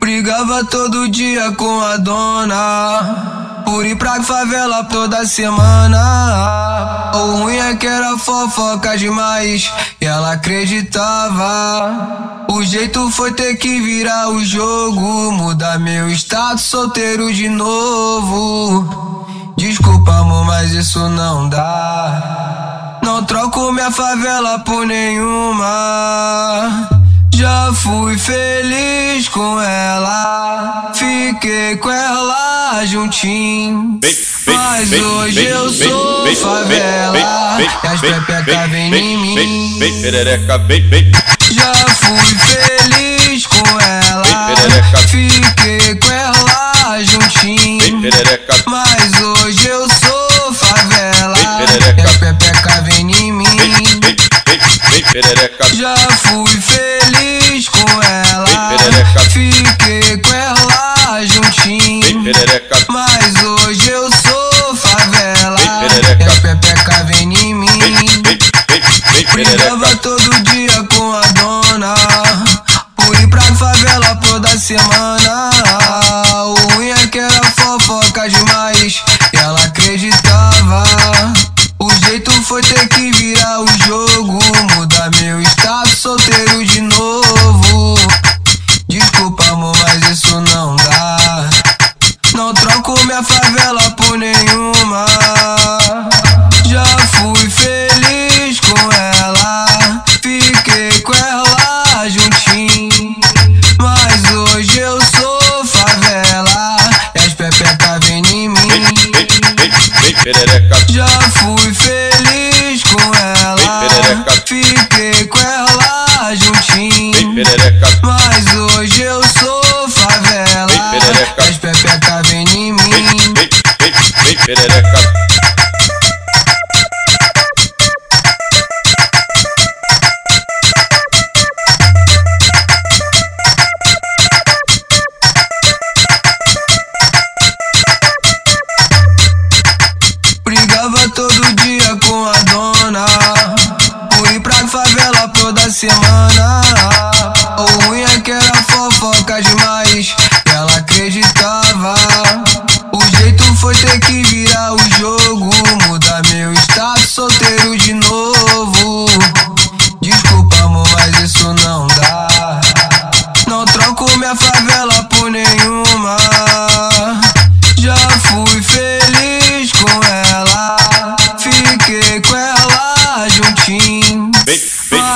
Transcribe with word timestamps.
Brigava 0.00 0.64
todo 0.64 1.08
dia 1.08 1.52
com 1.52 1.80
a 1.80 1.96
dona. 1.96 3.62
Por 3.64 3.86
ir 3.86 3.96
pra 3.96 4.22
favela 4.22 4.84
toda 4.84 5.24
semana. 5.24 7.12
O 7.14 7.42
ruim 7.42 7.56
é 7.56 7.74
que 7.76 7.86
era 7.86 8.18
fofoca 8.18 8.98
demais. 8.98 9.72
E 10.00 10.04
ela 10.04 10.32
acreditava. 10.32 12.44
O 12.50 12.62
jeito 12.62 13.10
foi 13.10 13.32
ter 13.32 13.56
que 13.56 13.80
virar 13.80 14.28
o 14.28 14.44
jogo. 14.44 15.32
Mudar 15.32 15.78
meu 15.78 16.10
status 16.10 16.64
solteiro 16.64 17.32
de 17.32 17.48
novo. 17.48 19.24
Desculpa, 19.56 20.18
amor, 20.18 20.44
mas 20.44 20.72
isso 20.72 21.08
não 21.08 21.48
dá. 21.48 22.98
Não 23.02 23.24
troco 23.24 23.72
minha 23.72 23.90
favela 23.90 24.58
por 24.58 24.86
nenhuma. 24.86 25.62
Já 27.62 27.72
fui 27.74 28.18
feliz 28.18 29.28
com 29.28 29.60
ela, 29.62 30.90
fiquei 30.92 31.76
com 31.76 31.92
ela 31.92 32.84
juntinho. 32.86 34.00
Mas 34.46 34.90
hoje 34.92 35.44
eu 35.44 35.70
sou 35.70 36.26
favela, 36.34 37.16
e 37.60 37.86
as 37.86 38.00
pepecas 38.00 38.68
vêm 38.68 38.90
em 38.92 39.16
mim. 39.16 39.78
Já 41.52 41.72
fui 42.00 42.34
feliz 42.34 43.46
com 43.46 43.80
ela, 43.80 44.50
fiquei 45.08 45.94
com 45.94 46.10
ela 46.10 47.00
juntinho. 47.04 48.00
Mas 48.66 49.22
hoje 49.22 49.68
eu 49.68 49.86
sou 49.88 50.52
favela, 50.52 51.38
e 51.96 52.00
as 52.00 52.16
pepecas 52.16 52.84
vêm 52.86 53.12
em 53.12 53.32
mim. 53.32 53.46
Já 55.74 55.94
Brigava 69.32 69.96
todo 69.96 70.42
dia 70.42 70.84
com 70.94 71.12
a 71.14 71.22
dona, 71.32 71.94
por 72.94 73.14
ir 73.18 73.28
pra 73.30 73.42
favela 73.54 74.14
toda 74.16 74.58
semana. 74.58 75.50
O 76.48 76.54
ruim 76.74 76.90
é 76.90 77.06
que 77.06 77.18
era 77.18 77.42
fofoca 77.52 78.28
demais, 78.28 78.41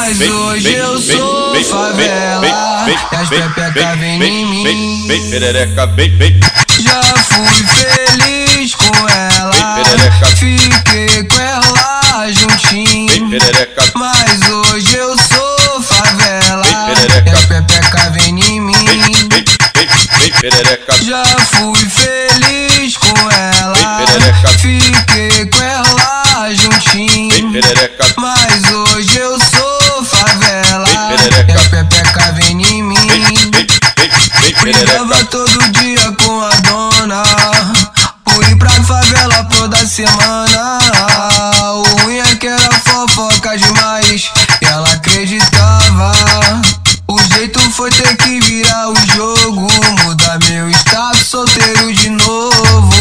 Mas 0.06 0.20
hoje 0.20 0.72
eu 0.72 1.00
sou 1.00 1.52
favela, 1.64 2.46
e 2.86 3.16
as 3.16 3.28
pepecas 3.28 3.98
vêm 3.98 4.22
em 4.22 4.46
mim. 4.46 5.08
Já 6.80 7.02
fui 7.24 7.66
feliz 7.66 8.72
com 8.76 9.08
ela, 9.08 9.52
fiquei 10.36 11.24
com 11.24 11.40
ela 11.40 12.30
juntinho. 12.32 13.28
Mas 13.96 14.48
hoje 14.48 14.94
eu 14.94 15.16
sou 15.16 15.82
favela, 15.82 16.64
e 17.26 17.30
as 17.30 17.44
pepecas 17.46 18.12
vêm 18.14 18.40
em 18.44 18.60
mim. 18.60 18.74
Já 21.04 21.24
fui 21.50 21.84
feliz 21.90 22.96
com 22.96 23.08
ela, 23.32 23.74
fiquei 24.60 25.46
com 25.46 25.62
ela 25.64 26.54
juntinho. 26.54 27.52
Todo 35.24 35.68
dia 35.72 36.12
com 36.12 36.40
a 36.40 36.50
dona, 36.60 37.22
por 38.24 38.44
ir 38.44 38.56
pra 38.56 38.70
favela 38.84 39.44
toda 39.44 39.86
semana. 39.86 40.78
O 41.74 42.02
ruim 42.02 42.18
é 42.18 42.36
que 42.36 42.46
era 42.46 42.70
fofoca 42.80 43.56
demais, 43.56 44.30
e 44.62 44.64
ela 44.66 44.92
acreditava. 44.92 46.12
O 47.08 47.20
jeito 47.34 47.60
foi 47.72 47.90
ter 47.90 48.16
que 48.16 48.40
virar 48.40 48.90
o 48.90 48.96
jogo, 49.14 49.68
mudar 50.04 50.38
meu 50.48 50.70
status 50.70 51.26
solteiro 51.26 51.92
de 51.92 52.10
novo. 52.10 52.95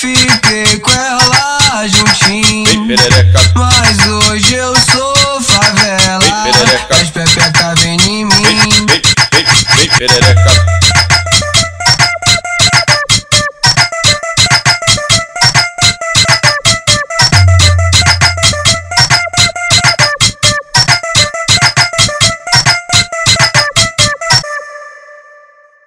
fiquei 0.00 0.78
com 0.78 0.90
ela 0.90 1.86
juntinho. 1.86 2.86
Mas 3.54 3.98
hoje 4.06 4.54
eu 4.54 4.74
sou 4.90 5.42
favela. 5.42 6.24
As 6.90 7.10
pepeca 7.10 7.74
vem 7.80 8.00
em 8.00 8.24
mim. 8.24 8.86
Perereca. 9.98 10.49